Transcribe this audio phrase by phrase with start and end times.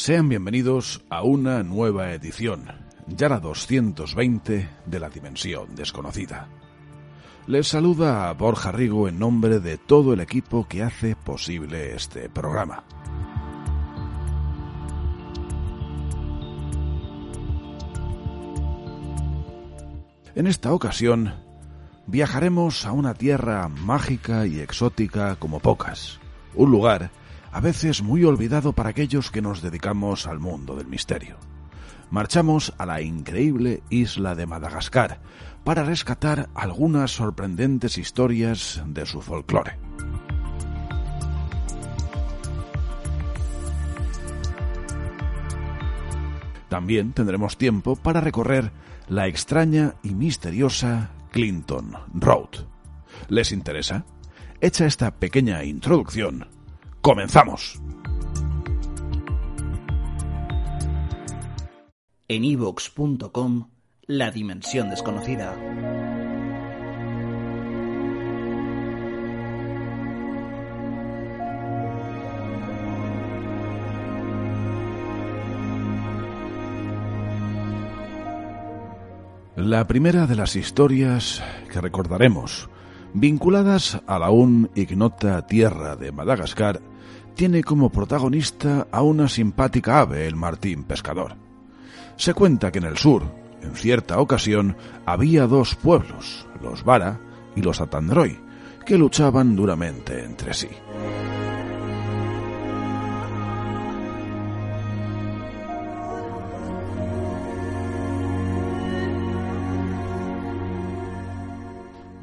[0.00, 2.64] Sean bienvenidos a una nueva edición,
[3.06, 6.48] ya la 220 de la Dimensión Desconocida.
[7.46, 12.30] Les saluda a Borja Rigo en nombre de todo el equipo que hace posible este
[12.30, 12.82] programa.
[20.34, 21.34] En esta ocasión,
[22.06, 26.20] viajaremos a una tierra mágica y exótica como pocas,
[26.54, 27.10] un lugar
[27.52, 31.36] a veces muy olvidado para aquellos que nos dedicamos al mundo del misterio.
[32.10, 35.20] Marchamos a la increíble isla de Madagascar
[35.64, 39.78] para rescatar algunas sorprendentes historias de su folclore.
[46.68, 48.72] También tendremos tiempo para recorrer
[49.08, 52.64] la extraña y misteriosa Clinton Road.
[53.28, 54.04] ¿Les interesa?
[54.60, 56.46] Hecha esta pequeña introducción,
[57.00, 57.80] ¡Comenzamos!
[62.28, 63.70] En ivox.com,
[64.06, 65.56] La Dimensión Desconocida.
[79.56, 82.68] La primera de las historias que recordaremos,
[83.14, 86.89] vinculadas a la aún ignota tierra de Madagascar,
[87.40, 91.36] tiene como protagonista a una simpática ave, el martín pescador.
[92.16, 93.22] Se cuenta que en el sur,
[93.62, 97.18] en cierta ocasión, había dos pueblos, los Vara
[97.56, 98.38] y los Atandroi,
[98.84, 100.68] que luchaban duramente entre sí.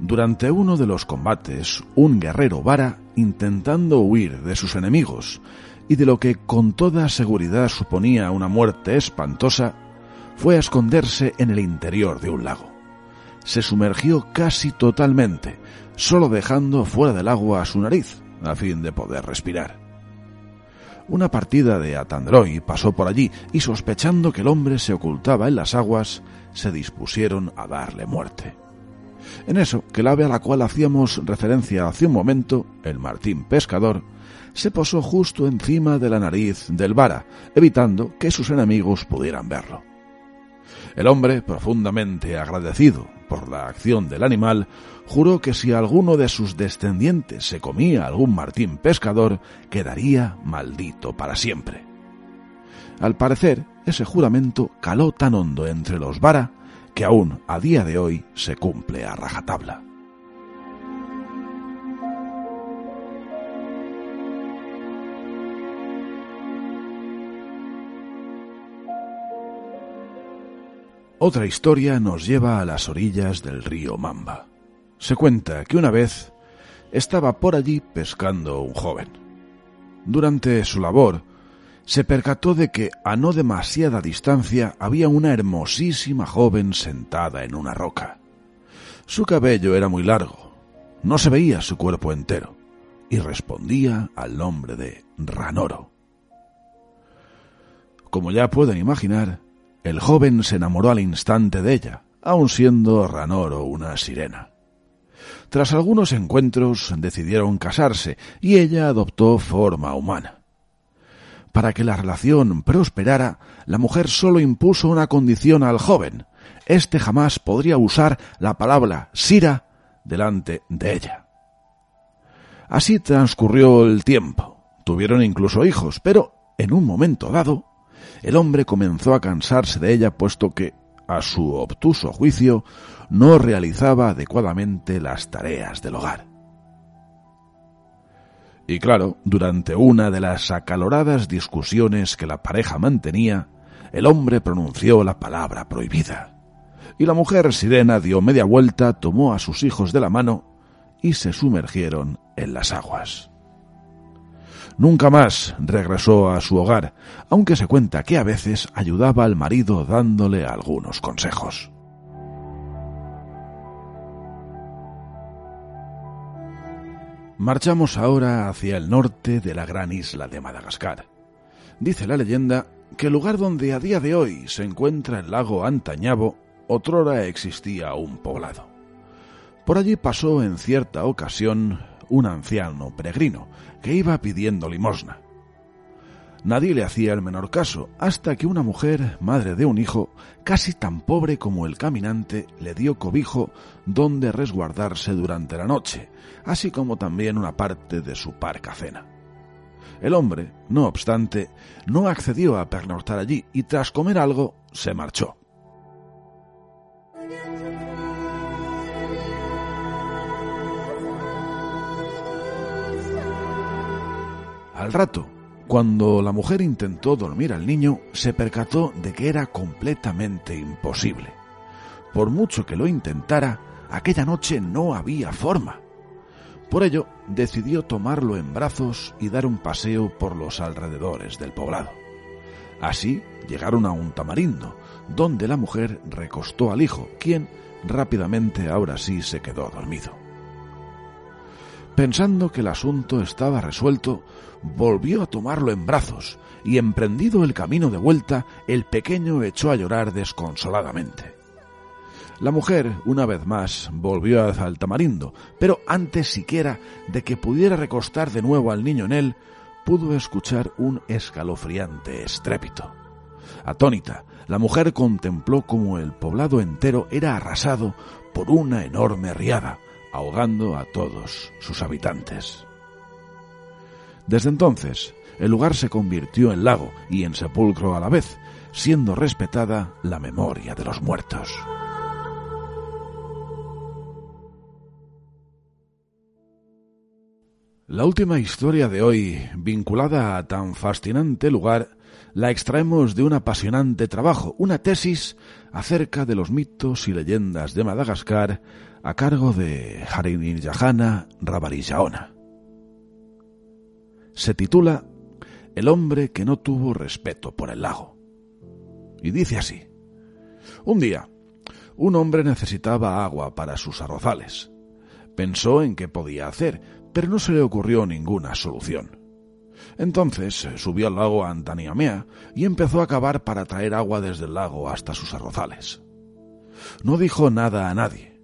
[0.08, 5.42] Durante uno de los combates, un guerrero vara, intentando huir de sus enemigos
[5.90, 9.76] y de lo que con toda seguridad suponía una muerte espantosa,
[10.38, 12.72] fue a esconderse en el interior de un lago.
[13.44, 15.60] Se sumergió casi totalmente,
[15.98, 19.78] solo dejando fuera del agua su nariz, a fin de poder respirar.
[21.10, 25.56] Una partida de Atandroi pasó por allí y sospechando que el hombre se ocultaba en
[25.56, 28.56] las aguas, se dispusieron a darle muerte.
[29.48, 33.44] En eso, que el ave a la cual hacíamos referencia hace un momento, el martín
[33.46, 34.04] pescador,
[34.54, 39.84] se posó justo encima de la nariz del vara, evitando que sus enemigos pudieran verlo.
[40.96, 44.68] El hombre, profundamente agradecido por la acción del animal,
[45.06, 49.40] juró que si alguno de sus descendientes se comía algún martín pescador,
[49.70, 51.86] quedaría maldito para siempre.
[53.00, 56.52] Al parecer, ese juramento caló tan hondo entre los vara
[56.98, 59.84] que aún a día de hoy se cumple a rajatabla.
[71.20, 74.48] Otra historia nos lleva a las orillas del río Mamba.
[74.98, 76.34] Se cuenta que una vez
[76.92, 79.10] estaba por allí pescando un joven.
[80.04, 81.22] Durante su labor,
[81.88, 87.74] se percató de que a no demasiada distancia había una hermosísima joven sentada en una
[87.74, 88.20] roca.
[89.06, 90.54] Su cabello era muy largo,
[91.02, 92.58] no se veía su cuerpo entero,
[93.10, 95.90] y respondía al nombre de Ranoro.
[98.10, 99.40] Como ya pueden imaginar,
[99.86, 104.50] el joven se enamoró al instante de ella, aun siendo Ranoro una sirena.
[105.48, 110.37] Tras algunos encuentros decidieron casarse y ella adoptó forma humana.
[111.52, 116.26] Para que la relación prosperara, la mujer solo impuso una condición al joven.
[116.66, 119.66] Este jamás podría usar la palabra Sira
[120.04, 121.26] delante de ella.
[122.70, 124.58] Así transcurrió el tiempo.
[124.86, 127.66] Tuvieron incluso hijos, pero en un momento dado,
[128.22, 130.74] el hombre comenzó a cansarse de ella puesto que,
[131.08, 132.64] a su obtuso juicio,
[133.10, 136.37] no realizaba adecuadamente las tareas del hogar.
[138.68, 143.48] Y claro, durante una de las acaloradas discusiones que la pareja mantenía,
[143.94, 146.36] el hombre pronunció la palabra prohibida.
[147.00, 150.44] Y la mujer sirena dio media vuelta, tomó a sus hijos de la mano
[151.02, 153.30] y se sumergieron en las aguas.
[154.78, 156.94] Nunca más regresó a su hogar,
[157.30, 161.72] aunque se cuenta que a veces ayudaba al marido dándole algunos consejos.
[167.40, 171.06] Marchamos ahora hacia el norte de la gran isla de Madagascar.
[171.80, 172.66] Dice la leyenda
[172.98, 176.36] que el lugar donde a día de hoy se encuentra el lago Antañabo,
[176.68, 178.68] otrora existía un poblado.
[179.68, 181.80] Por allí pasó en cierta ocasión
[182.10, 183.48] un anciano peregrino
[183.84, 185.20] que iba pidiendo limosna.
[186.48, 190.12] Nadie le hacía el menor caso, hasta que una mujer, madre de un hijo,
[190.46, 193.52] casi tan pobre como el caminante, le dio cobijo
[193.86, 196.10] donde resguardarse durante la noche,
[196.46, 199.06] así como también una parte de su parca cena.
[200.00, 201.50] El hombre, no obstante,
[201.86, 205.36] no accedió a pernoctar allí y tras comer algo se marchó.
[214.74, 215.28] Al rato,
[215.68, 221.34] cuando la mujer intentó dormir al niño, se percató de que era completamente imposible.
[222.14, 223.60] Por mucho que lo intentara,
[223.90, 225.82] aquella noche no había forma.
[226.70, 231.90] Por ello, decidió tomarlo en brazos y dar un paseo por los alrededores del poblado.
[232.82, 234.76] Así llegaron a un tamarindo,
[235.08, 237.50] donde la mujer recostó al hijo, quien
[237.86, 240.27] rápidamente ahora sí se quedó dormido.
[241.98, 244.22] Pensando que el asunto estaba resuelto,
[244.62, 249.76] volvió a tomarlo en brazos y emprendido el camino de vuelta, el pequeño echó a
[249.78, 251.34] llorar desconsoladamente.
[252.40, 258.30] La mujer, una vez más, volvió al tamarindo, pero antes siquiera de que pudiera recostar
[258.30, 259.36] de nuevo al niño en él,
[259.84, 262.94] pudo escuchar un escalofriante estrépito.
[263.66, 267.96] Atónita, la mujer contempló como el poblado entero era arrasado
[268.36, 269.80] por una enorme riada,
[270.12, 272.66] ahogando a todos sus habitantes.
[274.28, 278.38] Desde entonces, el lugar se convirtió en lago y en sepulcro a la vez,
[278.72, 281.54] siendo respetada la memoria de los muertos.
[287.88, 291.97] La última historia de hoy, vinculada a tan fascinante lugar,
[292.34, 295.38] la extraemos de un apasionante trabajo, una tesis
[295.72, 298.62] acerca de los mitos y leyendas de Madagascar
[299.04, 302.34] a cargo de Harinirjahana Rabarijaona.
[304.34, 305.06] Se titula
[305.76, 308.18] El hombre que no tuvo respeto por el lago.
[309.22, 309.88] Y dice así.
[310.86, 311.30] Un día,
[311.96, 314.72] un hombre necesitaba agua para sus arrozales.
[315.36, 316.82] Pensó en qué podía hacer,
[317.14, 319.18] pero no se le ocurrió ninguna solución.
[319.98, 324.90] Entonces subió al lago Antaniamea y empezó a cavar para traer agua desde el lago
[324.90, 326.02] hasta sus arrozales.
[327.04, 328.38] No dijo nada a nadie,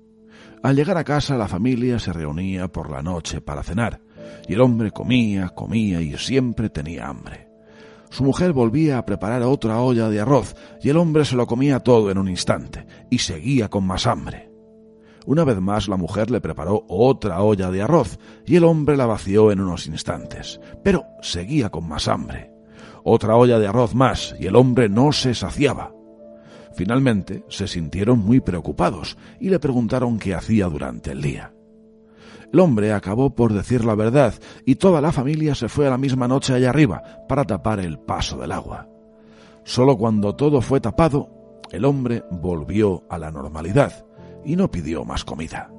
[0.63, 3.99] al llegar a casa la familia se reunía por la noche para cenar,
[4.47, 7.49] y el hombre comía, comía y siempre tenía hambre.
[8.09, 11.81] Su mujer volvía a preparar otra olla de arroz, y el hombre se lo comía
[11.81, 14.52] todo en un instante, y seguía con más hambre.
[15.25, 19.05] Una vez más la mujer le preparó otra olla de arroz, y el hombre la
[19.05, 22.51] vació en unos instantes, pero seguía con más hambre.
[23.03, 25.93] Otra olla de arroz más, y el hombre no se saciaba.
[26.73, 31.53] Finalmente se sintieron muy preocupados y le preguntaron qué hacía durante el día.
[32.51, 34.33] El hombre acabó por decir la verdad
[34.65, 37.99] y toda la familia se fue a la misma noche allá arriba para tapar el
[37.99, 38.87] paso del agua.
[39.63, 44.05] Solo cuando todo fue tapado, el hombre volvió a la normalidad
[44.45, 45.69] y no pidió más comida.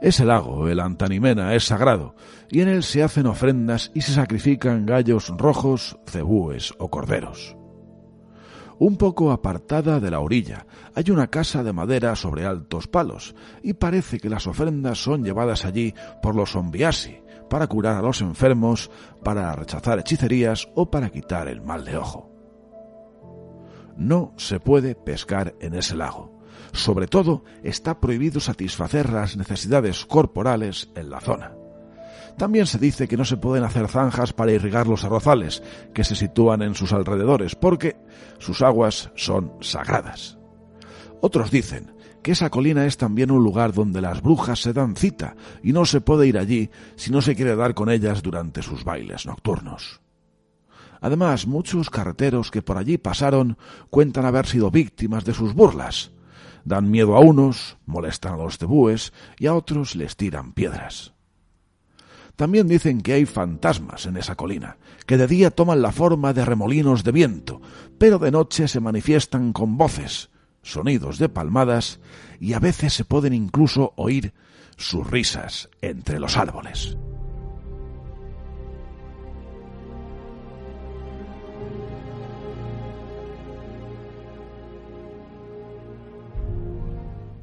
[0.00, 2.14] Ese lago, el Antanimena, es sagrado,
[2.48, 7.56] y en él se hacen ofrendas y se sacrifican gallos rojos, cebúes o corderos.
[8.78, 13.72] Un poco apartada de la orilla hay una casa de madera sobre altos palos, y
[13.72, 18.90] parece que las ofrendas son llevadas allí por los zombiasi, para curar a los enfermos,
[19.22, 22.30] para rechazar hechicerías o para quitar el mal de ojo.
[23.96, 26.38] No se puede pescar en ese lago
[26.72, 31.54] sobre todo, está prohibido satisfacer las necesidades corporales en la zona.
[32.36, 35.62] También se dice que no se pueden hacer zanjas para irrigar los arrozales
[35.92, 37.96] que se sitúan en sus alrededores, porque
[38.38, 40.38] sus aguas son sagradas.
[41.20, 45.36] Otros dicen que esa colina es también un lugar donde las brujas se dan cita
[45.62, 48.84] y no se puede ir allí si no se quiere dar con ellas durante sus
[48.84, 50.00] bailes nocturnos.
[51.00, 53.56] Además, muchos carreteros que por allí pasaron
[53.90, 56.10] cuentan haber sido víctimas de sus burlas.
[56.64, 61.14] Dan miedo a unos, molestan a los tebúes y a otros les tiran piedras.
[62.36, 66.44] También dicen que hay fantasmas en esa colina, que de día toman la forma de
[66.44, 67.60] remolinos de viento,
[67.98, 70.30] pero de noche se manifiestan con voces,
[70.72, 72.00] sonidos de palmadas
[72.40, 74.32] y a veces se pueden incluso oír
[74.76, 76.96] sus risas entre los árboles.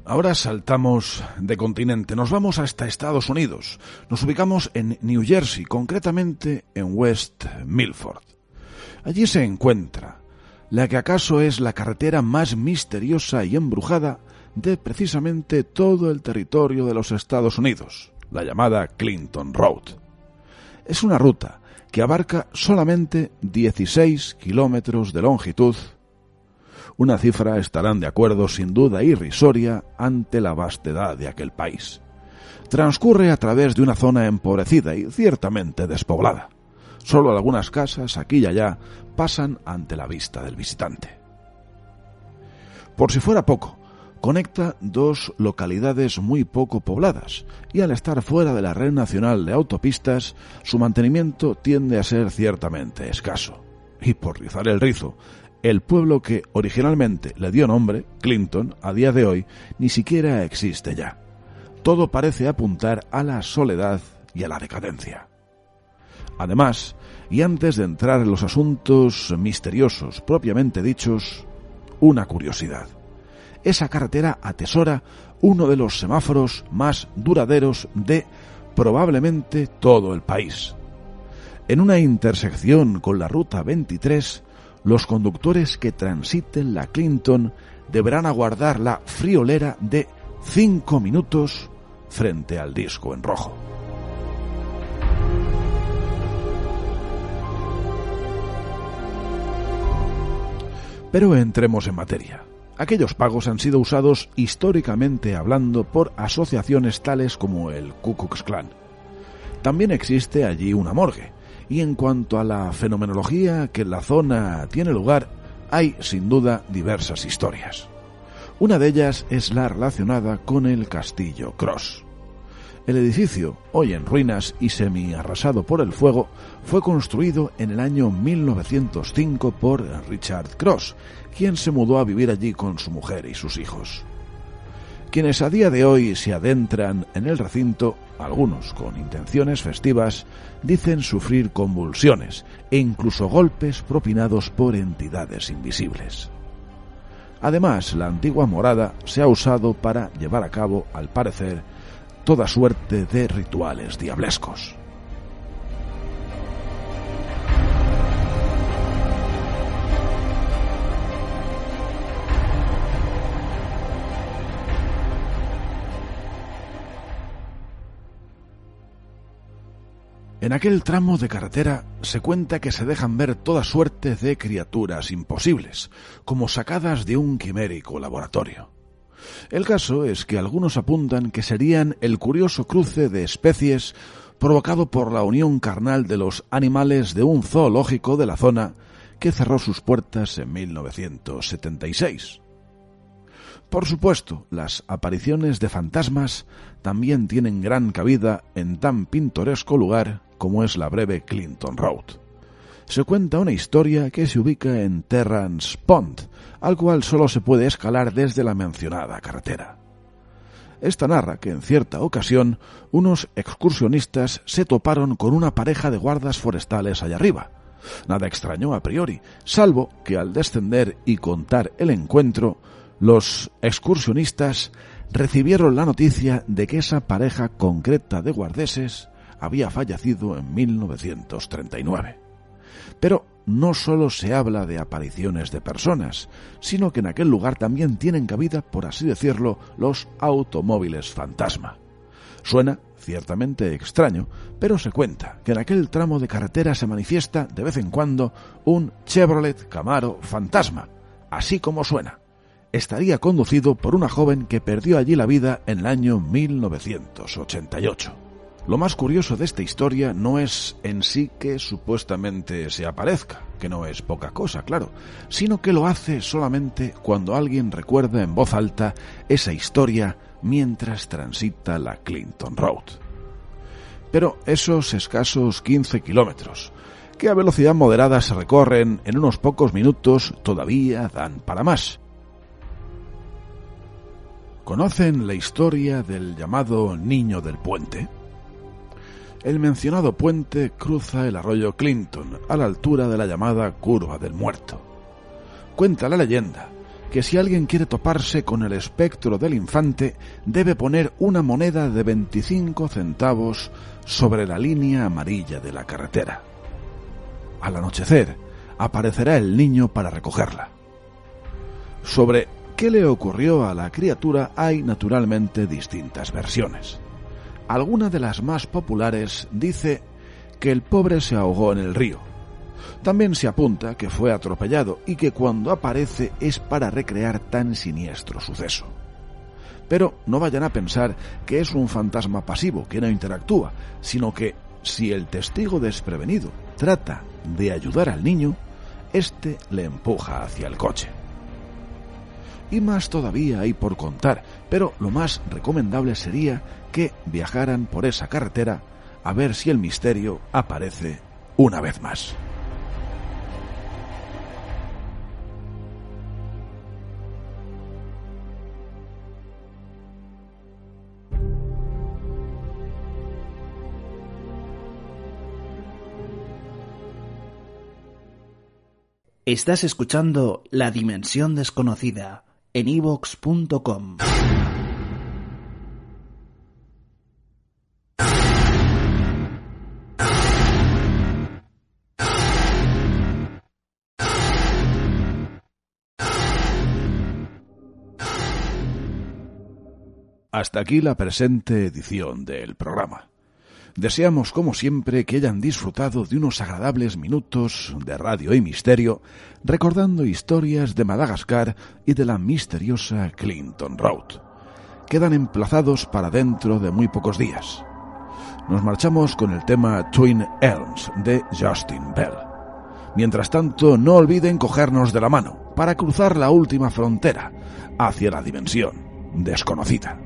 [0.08, 3.80] Ahora saltamos de continente, nos vamos hasta Estados Unidos.
[4.08, 8.22] Nos ubicamos en New Jersey, concretamente en West Milford.
[9.02, 10.20] Allí se encuentra
[10.70, 14.18] la que acaso es la carretera más misteriosa y embrujada
[14.54, 19.82] de precisamente todo el territorio de los Estados Unidos, la llamada Clinton Road.
[20.84, 25.76] Es una ruta que abarca solamente 16 kilómetros de longitud
[26.98, 32.00] una cifra estarán de acuerdo sin duda irrisoria ante la vastedad de aquel país.
[32.70, 36.48] Transcurre a través de una zona empobrecida y ciertamente despoblada.
[37.06, 38.78] Solo algunas casas aquí y allá
[39.14, 41.08] pasan ante la vista del visitante.
[42.96, 43.78] Por si fuera poco,
[44.20, 49.52] conecta dos localidades muy poco pobladas y al estar fuera de la red nacional de
[49.52, 50.34] autopistas,
[50.64, 53.62] su mantenimiento tiende a ser ciertamente escaso.
[54.00, 55.16] Y por rizar el rizo,
[55.62, 59.46] el pueblo que originalmente le dio nombre, Clinton, a día de hoy,
[59.78, 61.20] ni siquiera existe ya.
[61.84, 64.00] Todo parece apuntar a la soledad
[64.34, 65.25] y a la decadencia.
[66.38, 66.96] Además,
[67.30, 71.46] y antes de entrar en los asuntos misteriosos propiamente dichos,
[72.00, 72.88] una curiosidad.
[73.64, 75.02] Esa carretera atesora
[75.40, 78.26] uno de los semáforos más duraderos de
[78.74, 80.74] probablemente todo el país.
[81.68, 84.44] En una intersección con la Ruta 23
[84.84, 87.52] los conductores que transiten la Clinton
[87.90, 90.06] deberán aguardar la friolera de
[90.44, 91.68] cinco minutos
[92.08, 93.75] frente al disco en rojo.
[101.12, 102.44] Pero entremos en materia.
[102.78, 108.68] Aquellos pagos han sido usados históricamente hablando por asociaciones tales como el Ku Klux Klan.
[109.62, 111.32] También existe allí una morgue,
[111.68, 115.28] y en cuanto a la fenomenología que en la zona tiene lugar,
[115.70, 117.88] hay sin duda diversas historias.
[118.58, 122.05] Una de ellas es la relacionada con el castillo Cross.
[122.86, 126.28] El edificio, hoy en ruinas y semi arrasado por el fuego,
[126.62, 130.94] fue construido en el año 1905 por Richard Cross,
[131.36, 134.04] quien se mudó a vivir allí con su mujer y sus hijos.
[135.10, 140.24] Quienes a día de hoy se adentran en el recinto, algunos con intenciones festivas,
[140.62, 146.30] dicen sufrir convulsiones e incluso golpes propinados por entidades invisibles.
[147.42, 151.62] Además, la antigua morada se ha usado para llevar a cabo, al parecer,
[152.26, 154.74] toda suerte de rituales diablescos.
[170.40, 175.12] En aquel tramo de carretera se cuenta que se dejan ver toda suerte de criaturas
[175.12, 175.92] imposibles,
[176.24, 178.75] como sacadas de un quimérico laboratorio.
[179.50, 183.94] El caso es que algunos apuntan que serían el curioso cruce de especies
[184.38, 188.74] provocado por la unión carnal de los animales de un zoológico de la zona
[189.18, 192.40] que cerró sus puertas en 1976.
[193.70, 196.46] Por supuesto, las apariciones de fantasmas
[196.82, 202.25] también tienen gran cabida en tan pintoresco lugar como es la breve Clinton Road.
[202.86, 206.20] Se cuenta una historia que se ubica en Terrance Pond,
[206.60, 209.76] al cual solo se puede escalar desde la mencionada carretera.
[210.80, 212.58] Esta narra que en cierta ocasión
[212.92, 217.50] unos excursionistas se toparon con una pareja de guardas forestales allá arriba.
[218.08, 222.58] Nada extraño a priori, salvo que al descender y contar el encuentro,
[223.00, 224.72] los excursionistas
[225.10, 229.08] recibieron la noticia de que esa pareja concreta de guardeses
[229.40, 232.25] había fallecido en 1939.
[233.00, 236.28] Pero no solo se habla de apariciones de personas,
[236.60, 241.78] sino que en aquel lugar también tienen cabida, por así decirlo, los automóviles fantasma.
[242.42, 247.62] Suena ciertamente extraño, pero se cuenta que en aquel tramo de carretera se manifiesta de
[247.62, 248.32] vez en cuando
[248.64, 250.88] un Chevrolet Camaro fantasma,
[251.30, 252.20] así como suena
[252.76, 258.25] estaría conducido por una joven que perdió allí la vida en el año 1988.
[258.68, 263.68] Lo más curioso de esta historia no es en sí que supuestamente se aparezca, que
[263.68, 264.90] no es poca cosa, claro,
[265.28, 268.92] sino que lo hace solamente cuando alguien recuerda en voz alta
[269.28, 272.82] esa historia mientras transita la Clinton Road.
[274.10, 276.72] Pero esos escasos 15 kilómetros,
[277.18, 282.00] que a velocidad moderada se recorren en unos pocos minutos, todavía dan para más.
[284.64, 288.08] ¿Conocen la historia del llamado Niño del Puente?
[289.42, 294.32] El mencionado puente cruza el arroyo Clinton a la altura de la llamada Curva del
[294.32, 294.80] Muerto.
[295.76, 296.68] Cuenta la leyenda
[297.10, 302.02] que si alguien quiere toparse con el espectro del infante, debe poner una moneda de
[302.02, 303.70] 25 centavos
[304.04, 306.42] sobre la línea amarilla de la carretera.
[307.60, 308.36] Al anochecer,
[308.78, 310.68] aparecerá el niño para recogerla.
[312.02, 317.00] Sobre qué le ocurrió a la criatura hay naturalmente distintas versiones.
[317.68, 320.02] Alguna de las más populares dice
[320.60, 322.20] que el pobre se ahogó en el río.
[323.02, 328.40] También se apunta que fue atropellado y que cuando aparece es para recrear tan siniestro
[328.40, 328.86] suceso.
[329.88, 334.54] Pero no vayan a pensar que es un fantasma pasivo que no interactúa, sino que
[334.82, 337.22] si el testigo desprevenido trata
[337.56, 338.54] de ayudar al niño,
[339.12, 341.15] éste le empuja hacia el coche.
[342.70, 348.26] Y más todavía hay por contar, pero lo más recomendable sería que viajaran por esa
[348.26, 348.82] carretera
[349.22, 351.20] a ver si el misterio aparece
[351.56, 352.34] una vez más.
[369.44, 372.45] Estás escuchando La Dimensión Desconocida
[372.76, 374.18] en evox.com.
[390.52, 393.30] Hasta aquí la presente edición del programa.
[393.96, 399.22] Deseamos, como siempre, que hayan disfrutado de unos agradables minutos de radio y misterio,
[399.64, 404.42] recordando historias de Madagascar y de la misteriosa Clinton Road.
[405.08, 407.82] Quedan emplazados para dentro de muy pocos días.
[408.68, 412.34] Nos marchamos con el tema Twin Elms de Justin Bell.
[413.16, 417.50] Mientras tanto, no olviden cogernos de la mano para cruzar la última frontera
[417.98, 418.92] hacia la dimensión
[419.32, 420.25] desconocida.